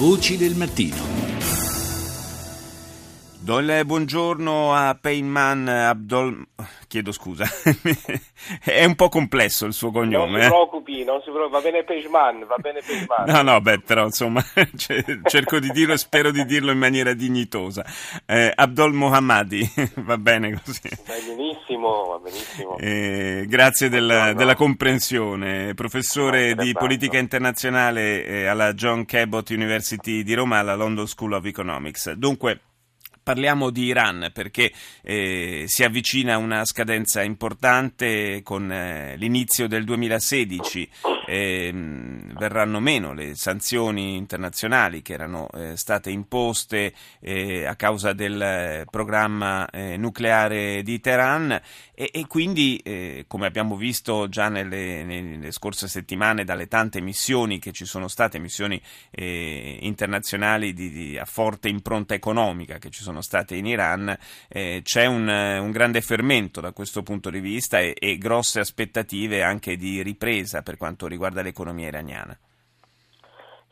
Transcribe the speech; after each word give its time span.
Voci 0.00 0.38
del 0.38 0.54
mattino. 0.54 0.96
Do 3.38 3.58
il 3.58 3.82
buongiorno 3.84 4.72
a 4.72 4.96
Payman 4.98 5.68
Abdol... 5.68 6.46
chiedo 6.90 7.12
scusa, 7.12 7.44
è 8.64 8.84
un 8.84 8.96
po' 8.96 9.08
complesso 9.08 9.64
il 9.64 9.72
suo 9.72 9.92
cognome. 9.92 10.32
Non 10.32 10.40
si 10.40 10.48
preoccupi, 10.48 11.04
non 11.04 11.22
si 11.22 11.30
preoccupi. 11.30 11.52
va 11.52 11.60
bene 11.60 11.84
Pejman, 11.84 12.46
va 12.46 12.56
bene 12.56 12.80
Pejman. 12.84 13.30
No, 13.30 13.42
no, 13.42 13.60
beh, 13.60 13.78
però 13.82 14.06
insomma, 14.06 14.44
cerco 14.74 15.60
di 15.60 15.70
dirlo 15.70 15.94
e 15.94 15.98
spero 15.98 16.32
di 16.32 16.44
dirlo 16.44 16.72
in 16.72 16.78
maniera 16.78 17.12
dignitosa. 17.14 17.86
Eh, 18.26 18.50
Abdol 18.52 18.92
Mohammadi, 18.92 19.62
va 20.02 20.18
bene 20.18 20.60
così. 20.60 20.88
Va 21.06 21.14
benissimo, 21.24 22.06
va 22.06 22.18
benissimo. 22.18 22.76
Eh, 22.78 23.44
grazie 23.46 23.88
del, 23.88 24.32
della 24.34 24.56
comprensione. 24.56 25.74
Professore 25.74 26.56
di 26.56 26.72
politica 26.72 27.18
internazionale 27.18 28.24
eh, 28.24 28.46
alla 28.46 28.74
John 28.74 29.04
Cabot 29.04 29.48
University 29.50 30.24
di 30.24 30.34
Roma, 30.34 30.58
alla 30.58 30.74
London 30.74 31.06
School 31.06 31.34
of 31.34 31.44
Economics. 31.44 32.10
Dunque, 32.14 32.62
Parliamo 33.22 33.70
di 33.70 33.84
Iran 33.84 34.30
perché 34.32 34.72
eh, 35.02 35.64
si 35.66 35.84
avvicina 35.84 36.36
una 36.38 36.64
scadenza 36.64 37.22
importante 37.22 38.42
con 38.42 38.70
eh, 38.72 39.16
l'inizio 39.16 39.68
del 39.68 39.84
2016 39.84 40.88
eh, 41.30 41.70
verranno 41.72 42.80
meno 42.80 43.12
le 43.12 43.36
sanzioni 43.36 44.16
internazionali 44.16 45.00
che 45.00 45.12
erano 45.12 45.48
eh, 45.50 45.76
state 45.76 46.10
imposte 46.10 46.92
eh, 47.20 47.66
a 47.66 47.76
causa 47.76 48.12
del 48.12 48.42
eh, 48.42 48.84
programma 48.90 49.70
eh, 49.70 49.96
nucleare 49.96 50.82
di 50.82 50.98
Teheran. 50.98 51.60
E, 51.94 52.10
e 52.12 52.26
quindi, 52.26 52.78
eh, 52.78 53.26
come 53.28 53.46
abbiamo 53.46 53.76
visto 53.76 54.28
già 54.28 54.48
nelle, 54.48 55.04
nelle, 55.04 55.52
scorse 55.52 55.86
settimane 55.86 56.44
dalle 56.44 56.66
tante 56.66 57.00
missioni 57.00 57.60
che 57.60 57.70
ci 57.72 57.84
sono 57.84 58.08
state, 58.08 58.38
missioni 58.38 58.80
internazionali 59.12 60.72
di, 60.72 60.90
di, 60.90 61.18
a 61.18 61.26
forte 61.26 61.68
impronta 61.68 62.14
economica 62.14 62.78
che 62.78 62.90
ci 62.90 63.02
sono 63.02 63.20
state 63.20 63.54
in 63.54 63.66
Iran, 63.66 64.16
c'è 64.48 65.04
un, 65.04 65.28
un, 65.28 65.70
grande 65.70 66.00
fermento 66.00 66.60
da 66.60 66.72
questo 66.72 67.02
punto 67.02 67.28
di 67.28 67.40
vista 67.40 67.80
e, 67.80 67.94
e 67.98 68.16
grosse 68.16 68.60
aspettative 68.60 69.42
anche 69.42 69.76
di 69.76 70.02
ripresa 70.02 70.62
per 70.62 70.76
quanto 70.78 71.06
riguarda 71.06 71.19
riguarda 71.20 71.42
l'economia 71.42 71.88
iraniana. 71.88 72.34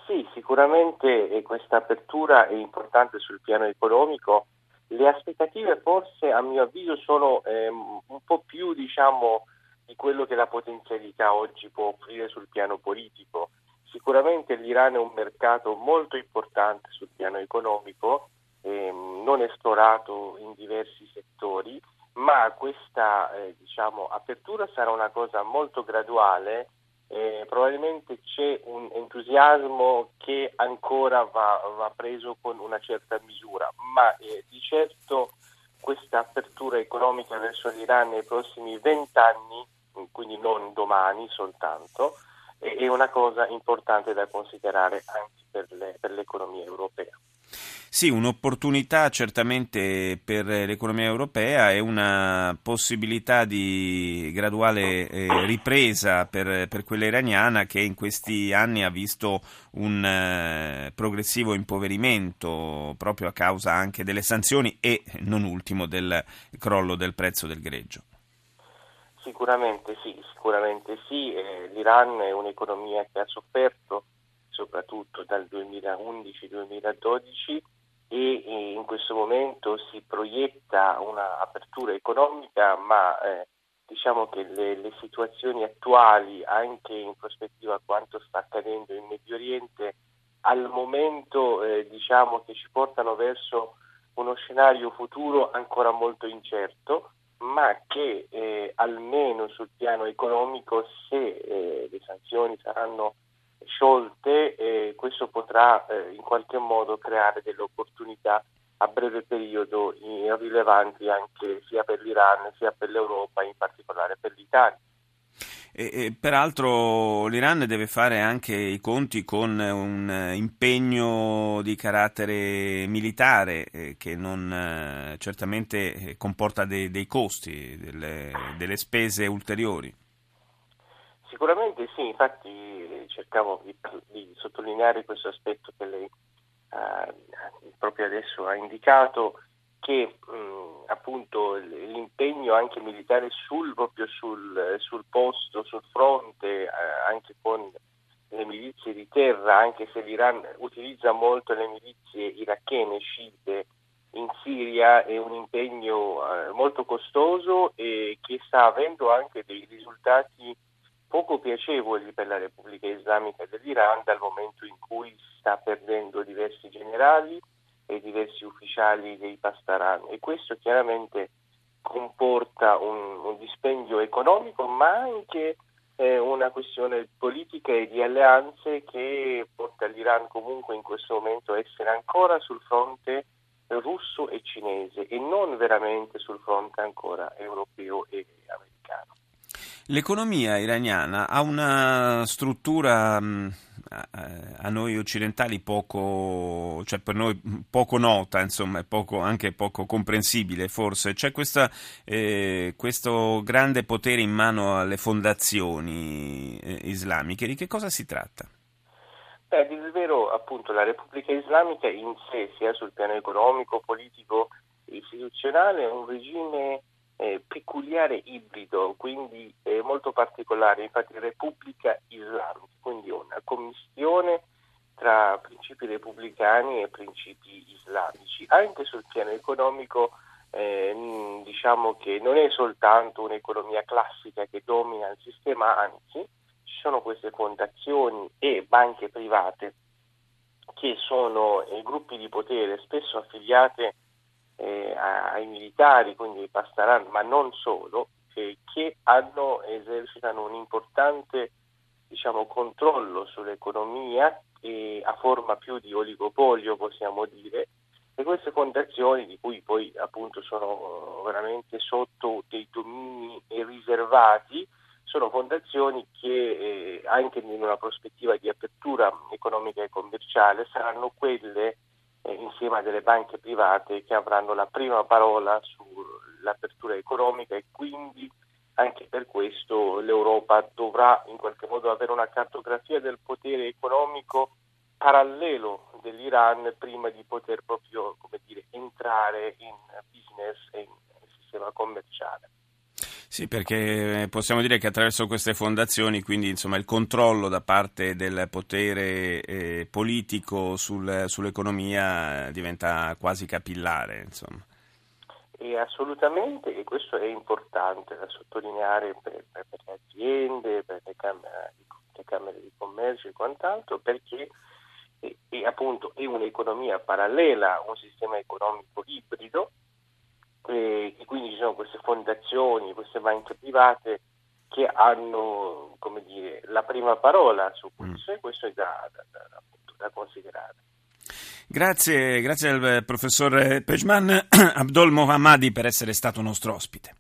Sì, 0.07 0.27
sicuramente 0.35 1.41
questa 1.43 1.79
apertura 1.79 2.47
è 2.47 2.53
importante 2.53 3.19
sul 3.19 3.41
piano 3.41 3.65
economico. 3.65 4.49
Le 4.89 5.09
aspettative 5.09 5.81
forse 5.83 6.31
a 6.31 6.43
mio 6.43 6.63
avviso 6.63 6.97
sono 6.97 7.43
ehm, 7.45 8.01
un 8.07 8.21
po' 8.23 8.43
più 8.45 8.75
diciamo, 8.75 9.47
di 9.87 9.97
quello 9.97 10.27
che 10.27 10.35
la 10.35 10.47
potenzialità 10.47 11.33
oggi 11.33 11.71
può 11.71 11.87
offrire 11.87 12.29
sul 12.29 12.49
piano 12.51 12.77
politico. 12.77 13.51
Sicuramente 13.91 14.55
l'Iran 14.57 14.95
è 14.95 14.99
un 14.99 15.13
mercato 15.15 15.75
molto 15.75 16.19
importante 16.19 16.91
sul 16.91 17.09
piano 17.17 17.39
economico, 17.39 18.29
ehm, 18.61 19.23
non 19.25 19.41
esplorato 19.41 20.37
in 20.39 20.53
diversi 20.55 21.09
settori, 21.15 21.81
ma 22.15 22.51
questa 22.53 23.33
eh, 23.35 23.55
diciamo, 23.59 24.07
apertura 24.09 24.69
sarà 24.75 24.91
una 24.91 25.09
cosa 25.09 25.43
molto 25.43 25.83
graduale 25.83 26.69
eh, 27.09 27.47
probabilmente 27.49 28.21
c'è 28.21 28.61
un 28.65 28.91
entusiasmo 28.93 30.11
che 30.19 30.53
ancora 30.57 31.25
va, 31.25 31.61
va, 31.77 31.93
preso 31.95 32.37
con 32.41 32.59
una 32.59 32.79
certa 32.79 33.19
misura, 33.25 33.71
ma 33.95 34.15
eh, 34.17 34.45
di 34.49 34.61
certo 34.61 35.33
questa 35.81 36.19
apertura 36.19 36.79
economica 36.79 37.39
verso 37.39 37.71
l'Iran 37.71 38.11
nei 38.11 38.25
prossimi 38.25 38.79
vent'anni, 38.79 39.67
quindi 40.13 40.37
non 40.39 40.73
domani 40.75 41.27
soltanto, 41.31 42.17
è 42.59 42.87
una 42.89 43.09
cosa 43.09 43.47
importante 43.47 44.13
da 44.13 44.27
considerare 44.27 45.03
anche 45.07 45.45
per, 45.51 45.67
le, 45.71 45.97
per 45.99 46.11
l'economia 46.11 46.65
europea. 46.65 47.19
Sì, 47.91 48.11
un'opportunità 48.11 49.09
certamente 49.09 50.21
per 50.23 50.45
l'economia 50.45 51.07
europea 51.07 51.73
e 51.73 51.81
una 51.81 52.57
possibilità 52.63 53.45
di 53.45 54.31
graduale 54.35 55.09
eh, 55.09 55.47
ripresa 55.47 56.27
per, 56.27 56.69
per, 56.69 56.85
quella 56.85 57.07
iraniana 57.07 57.65
che 57.65 57.81
in 57.81 57.95
questi 57.95 58.53
anni 58.53 58.85
ha 58.85 58.91
visto 58.91 59.41
un 59.73 60.05
eh, 60.05 60.93
progressivo 60.95 61.55
impoverimento 61.55 62.95
proprio 62.99 63.29
a 63.29 63.33
causa 63.33 63.73
anche 63.73 64.05
delle 64.05 64.23
sanzioni 64.23 64.77
e 64.81 65.03
non 65.21 65.45
ultimo 65.45 65.87
del 65.87 66.23
crollo 66.59 66.95
del 66.95 67.15
prezzo 67.15 67.47
del 67.47 67.61
greggio. 67.61 68.03
Sicuramente 69.23 69.97
sì, 70.03 70.15
sicuramente 70.35 70.99
sì. 71.09 71.33
Eh, 71.35 71.71
L'Iran 71.75 72.21
è 72.21 72.33
un'economia 72.33 73.07
che 73.11 73.21
ha 73.21 73.27
sofferto 73.27 74.05
soprattutto 74.59 75.23
dal 75.25 75.47
2011-2012 75.49 77.59
e 78.09 78.73
in 78.75 78.85
questo 78.85 79.15
momento 79.15 79.79
si 79.91 80.03
proietta 80.05 80.99
un'apertura 80.99 81.93
economica, 81.93 82.77
ma 82.77 83.17
eh, 83.21 83.47
diciamo 83.87 84.29
che 84.29 84.43
le, 84.43 84.75
le, 84.77 84.93
situazioni 84.99 85.63
attuali, 85.63 86.43
anche 86.45 86.95
in 86.95 87.15
prospettiva 87.17 87.75
a 87.75 87.81
quanto 87.85 88.19
sta 88.19 88.39
accadendo 88.39 88.93
in 88.95 89.07
Medio 89.07 89.37
Oriente, 89.37 89.95
al 90.41 90.69
momento 90.69 91.63
eh, 91.63 91.87
diciamo 91.89 92.43
che 92.45 92.55
ci 92.55 92.69
portano 92.73 93.15
verso 93.15 93.77
uno 94.15 94.35
scenario 94.35 94.91
futuro 94.91 95.53
ancora 95.53 95.93
molto 95.93 96.27
incerto, 96.27 97.13
ma 97.39 97.83
che 97.87 98.27
eh, 98.31 98.73
almeno 98.75 99.47
sul 99.49 99.69
piano 99.77 100.07
economico, 100.07 100.87
se 101.09 101.17
eh, 101.17 101.89
le 101.91 102.01
sanzioni 102.05 102.59
saranno 102.61 103.15
sciolte, 103.65 104.55
eh, 104.55 104.95
questo 104.97 105.29
potrà 105.29 105.87
eh, 105.87 106.13
in 106.15 106.23
qualche 106.23 106.59
modo 106.59 106.99
creare 106.99 107.43
delle 107.45 107.63
opportunità 107.63 108.43
a 108.81 108.87
breve 108.87 109.23
periodo 109.23 109.93
rilevanti 110.39 111.09
anche 111.09 111.63
sia 111.69 111.83
per 111.83 112.01
l'Iran 112.01 112.53
sia 112.59 112.71
per 112.71 112.91
l'Europa, 112.91 113.43
in 113.43 113.55
particolare 113.57 114.17
per 114.21 114.33
l'Italia. 114.37 114.79
E, 115.73 115.91
e, 115.93 116.17
peraltro 116.19 117.27
l'Iran 117.27 117.65
deve 117.67 117.87
fare 117.87 118.21
anche 118.21 118.55
i 118.55 118.81
conti 118.81 119.25
con 119.25 119.59
un 119.59 120.33
impegno 120.35 121.61
di 121.63 121.77
carattere 121.77 122.87
militare 122.87 123.67
eh, 123.67 123.97
che 123.97 124.17
non, 124.17 124.53
eh, 124.53 125.17
certamente 125.19 126.17
comporta 126.17 126.65
dei, 126.65 126.91
dei 126.91 127.07
costi, 127.07 127.77
delle, 127.79 128.33
delle 128.57 128.77
spese 128.77 129.27
ulteriori. 129.27 129.95
Sicuramente 131.39 131.89
sì, 131.95 132.05
infatti 132.05 133.07
cercavo 133.07 133.61
di, 133.63 133.73
di 134.09 134.33
sottolineare 134.39 135.05
questo 135.05 135.29
aspetto 135.29 135.73
che 135.79 135.85
lei 135.87 136.03
eh, 136.05 137.15
proprio 137.79 138.07
adesso 138.07 138.45
ha 138.49 138.57
indicato, 138.57 139.41
che 139.79 140.17
mh, 140.19 140.91
appunto 140.91 141.55
l'impegno 141.55 142.55
anche 142.55 142.81
militare 142.81 143.29
sul, 143.31 143.73
proprio 143.73 144.09
sul, 144.09 144.79
sul 144.81 145.05
posto, 145.09 145.63
sul 145.63 145.81
fronte, 145.93 146.65
eh, 146.65 146.69
anche 147.09 147.37
con 147.41 147.71
le 148.31 148.45
milizie 148.45 148.93
di 148.93 149.07
terra, 149.07 149.59
anche 149.59 149.89
se 149.93 150.03
l'Iran 150.03 150.45
utilizza 150.57 151.13
molto 151.13 151.55
le 151.55 151.69
milizie 151.69 152.27
irachene 152.27 152.99
sciite 152.99 153.67
in 154.15 154.27
Siria, 154.43 155.05
è 155.05 155.17
un 155.17 155.35
impegno 155.35 156.19
eh, 156.19 156.51
molto 156.51 156.85
costoso 156.85 157.75
e 157.77 158.19
che 158.23 158.41
sta 158.45 158.65
avendo 158.65 159.13
anche 159.13 159.45
dei 159.47 159.65
risultati 159.71 160.67
poco 161.09 161.39
piacevoli 161.39 162.13
per 162.13 162.27
la 162.27 162.39
Repubblica 162.39 162.87
Islamica 162.87 163.47
dell'Iran 163.47 164.03
dal 164.05 164.19
momento 164.21 164.67
in 164.67 164.77
cui 164.79 165.17
sta 165.39 165.57
perdendo 165.57 166.23
diversi 166.23 166.69
generali 166.69 167.41
e 167.87 168.01
diversi 168.01 168.45
ufficiali 168.45 169.17
dei 169.17 169.39
Pastaran 169.39 170.03
e 170.11 170.19
questo 170.19 170.57
chiaramente 170.57 171.31
comporta 171.81 172.77
un, 172.77 173.25
un 173.25 173.39
dispendio 173.39 174.01
economico 174.01 174.67
ma 174.67 174.91
anche 174.91 175.57
eh, 175.97 176.19
una 176.19 176.51
questione 176.51 177.09
politica 177.19 177.73
e 177.73 177.89
di 177.89 178.03
alleanze 178.03 178.85
che 178.85 179.49
porta 179.55 179.87
l'Iran 179.87 180.29
comunque 180.29 180.75
in 180.75 180.83
questo 180.83 181.15
momento 181.15 181.53
a 181.53 181.59
essere 181.59 181.89
ancora 181.89 182.39
sul 182.41 182.61
fronte 182.61 183.25
russo 183.69 184.29
e 184.29 184.41
cinese 184.43 185.07
e 185.09 185.19
non 185.19 185.57
veramente 185.57 186.19
sul 186.19 186.39
fronte 186.41 186.81
ancora 186.81 187.37
europeo 187.37 188.07
e 188.09 188.27
americano. 188.47 188.78
L'economia 189.91 190.59
iraniana 190.59 191.27
ha 191.29 191.41
una 191.41 192.27
struttura 192.27 193.19
mm, 193.19 193.49
a 194.61 194.69
noi 194.69 194.99
occidentali 194.99 195.61
poco, 195.61 196.83
cioè 196.85 196.99
per 196.99 197.15
noi 197.15 197.41
poco 197.71 197.97
nota, 197.97 198.41
insomma, 198.41 198.85
poco, 198.87 199.21
anche 199.21 199.53
poco 199.53 199.87
comprensibile 199.87 200.69
forse. 200.69 201.15
C'è 201.15 201.33
questa, 201.33 201.71
eh, 202.05 202.75
questo 202.77 203.41
grande 203.43 203.83
potere 203.83 204.21
in 204.21 204.31
mano 204.31 204.79
alle 204.79 204.99
fondazioni 204.99 206.59
eh, 206.59 206.81
islamiche. 206.83 207.47
Di 207.47 207.55
che 207.55 207.67
cosa 207.67 207.89
si 207.89 208.05
tratta? 208.05 208.47
Beh, 209.49 209.69
il 209.71 209.91
vero, 209.93 210.31
appunto, 210.31 210.73
la 210.75 210.85
Repubblica 210.85 211.33
Islamica 211.33 211.89
in 211.89 212.15
sé, 212.31 212.51
sia 212.59 212.75
sul 212.75 212.93
piano 212.93 213.15
economico, 213.15 213.81
politico 213.83 214.51
e 214.85 214.97
istituzionale, 214.97 215.85
è 215.85 215.91
un 215.91 216.05
regime 216.05 216.83
eh, 217.21 217.43
peculiare 217.47 218.21
ibrido, 218.25 218.95
quindi 218.97 219.53
eh, 219.65 219.83
molto 219.83 220.13
particolare, 220.13 220.85
infatti 220.85 221.19
Repubblica 221.19 221.99
Islamica, 222.09 222.67
quindi 222.81 223.11
una 223.11 223.41
commissione 223.43 224.43
tra 224.95 225.37
principi 225.39 225.87
repubblicani 225.87 226.83
e 226.83 226.89
principi 226.89 227.65
islamici. 227.73 228.45
Anche 228.49 228.85
sul 228.85 229.05
piano 229.09 229.31
economico 229.31 230.13
eh, 230.51 231.43
diciamo 231.45 231.97
che 231.97 232.21
non 232.21 232.37
è 232.37 232.49
soltanto 232.51 233.23
un'economia 233.23 233.83
classica 233.83 234.47
che 234.47 234.63
domina 234.65 235.09
il 235.09 235.19
sistema, 235.21 235.77
anzi 235.77 236.25
ci 236.63 236.79
sono 236.81 237.03
queste 237.03 237.31
fondazioni 237.31 238.31
e 238.39 238.65
banche 238.67 239.09
private 239.09 239.75
che 240.75 240.95
sono 240.99 241.65
eh, 241.65 241.83
gruppi 241.83 242.17
di 242.17 242.29
potere 242.29 242.79
spesso 242.79 243.19
affiliate 243.19 243.95
eh, 244.59 244.95
ai 244.97 245.47
militari, 245.47 246.15
quindi 246.15 246.41
ai 246.41 246.49
pastaran, 246.49 247.07
ma 247.11 247.23
non 247.23 247.53
solo, 247.53 248.09
eh, 248.35 248.59
che 248.73 248.97
hanno, 249.05 249.63
esercitano 249.63 250.47
un 250.47 250.55
importante 250.55 251.53
diciamo, 252.09 252.47
controllo 252.47 253.27
sull'economia 253.27 254.43
a 255.05 255.13
forma 255.21 255.55
più 255.57 255.79
di 255.79 255.93
oligopolio 255.93 256.77
possiamo 256.77 257.25
dire. 257.27 257.69
E 258.17 258.25
queste 258.25 258.51
fondazioni 258.51 259.25
di 259.27 259.39
cui 259.41 259.63
poi 259.63 259.93
appunto 259.97 260.43
sono 260.43 261.23
veramente 261.25 261.79
sotto 261.79 262.43
dei 262.49 262.67
domini 262.69 263.41
riservati 263.47 264.67
sono 265.09 265.31
fondazioni 265.31 266.07
che 266.21 266.29
eh, 266.29 267.03
anche 267.07 267.39
in 267.39 267.63
una 267.63 267.77
prospettiva 267.79 268.37
di 268.37 268.49
apertura 268.49 269.11
economica 269.33 269.83
e 269.83 269.89
commerciale 269.89 270.67
saranno 270.71 271.13
quelle 271.17 271.79
insieme 272.33 272.79
a 272.79 272.83
delle 272.83 273.03
banche 273.03 273.39
private 273.39 274.05
che 274.05 274.15
avranno 274.15 274.55
la 274.55 274.67
prima 274.67 275.05
parola 275.05 275.61
sull'apertura 275.63 276.95
economica 276.95 277.55
e 277.57 277.65
quindi 277.71 278.31
anche 278.75 279.07
per 279.09 279.27
questo 279.27 279.99
l'Europa 280.01 280.69
dovrà 280.75 281.23
in 281.27 281.37
qualche 281.37 281.67
modo 281.67 281.91
avere 281.91 282.13
una 282.13 282.29
cartografia 282.29 283.01
del 283.01 283.19
potere 283.19 283.67
economico 283.67 284.51
parallelo 284.97 285.91
dell'Iran 286.03 286.75
prima 286.79 287.09
di 287.11 287.25
poter 287.25 287.63
proprio 287.65 288.17
dire, 288.45 288.65
entrare 288.71 289.55
in 289.59 289.75
business 290.11 290.59
e 290.73 290.81
in 290.81 290.91
sistema 291.41 291.71
commerciale. 291.73 292.51
Sì, 293.31 293.47
perché 293.47 294.27
possiamo 294.31 294.63
dire 294.63 294.79
che 294.79 294.87
attraverso 294.87 295.27
queste 295.27 295.53
fondazioni, 295.53 296.23
quindi 296.23 296.49
insomma, 296.49 296.79
il 296.79 296.87
controllo 296.87 297.49
da 297.49 297.61
parte 297.61 298.17
del 298.17 298.49
potere 298.51 299.43
eh, 299.43 299.87
politico 299.89 300.77
sul, 300.77 301.25
sull'economia 301.27 302.51
diventa 302.51 303.15
quasi 303.21 303.45
capillare. 303.45 304.23
Insomma. 304.25 304.65
E 305.59 305.77
assolutamente, 305.77 306.75
e 306.75 306.85
questo 306.85 307.19
è 307.19 307.27
importante 307.27 308.17
da 308.17 308.27
sottolineare 308.29 309.15
per, 309.23 309.45
per, 309.53 309.67
per 309.69 309.81
le 309.87 310.01
aziende, 310.03 310.83
per 310.83 311.03
le 311.05 311.15
camere, 311.15 311.75
le 312.15 312.25
camere, 312.25 312.61
di 312.61 312.73
commercio 312.79 313.29
e 313.29 313.33
quant'altro, 313.33 313.99
perché 313.99 314.49
è, 315.21 315.35
è, 315.51 315.65
appunto 315.65 316.13
è 316.15 316.25
un'economia 316.25 316.99
parallela, 316.99 317.85
un 317.87 317.97
sistema 317.97 318.39
economico 318.39 319.03
ibrido, 319.05 319.71
e, 320.69 321.15
e 321.19 321.25
quindi 321.25 321.51
ci 321.51 321.57
sono 321.57 321.75
queste 321.75 321.99
fondazioni, 322.03 322.93
queste 322.93 323.21
banche 323.21 323.55
private 323.55 324.21
che 324.69 324.87
hanno 324.87 325.97
come 325.99 326.23
dire, 326.25 326.61
la 326.67 326.83
prima 326.83 327.17
parola 327.17 327.71
su 327.75 327.91
questo 327.97 328.33
mm. 328.33 328.35
e 328.35 328.41
questo 328.41 328.67
è 328.67 328.73
da, 328.73 329.09
da, 329.13 329.25
da, 329.31 329.63
da 329.97 330.11
considerare. 330.13 330.75
Grazie, 331.67 332.41
grazie 332.41 332.71
al 332.71 333.05
professor 333.05 333.83
Pejman 333.83 334.47
Abdol 334.75 335.11
Mohammadi 335.11 335.71
per 335.71 335.87
essere 335.87 336.13
stato 336.13 336.41
nostro 336.41 336.75
ospite. 336.75 337.17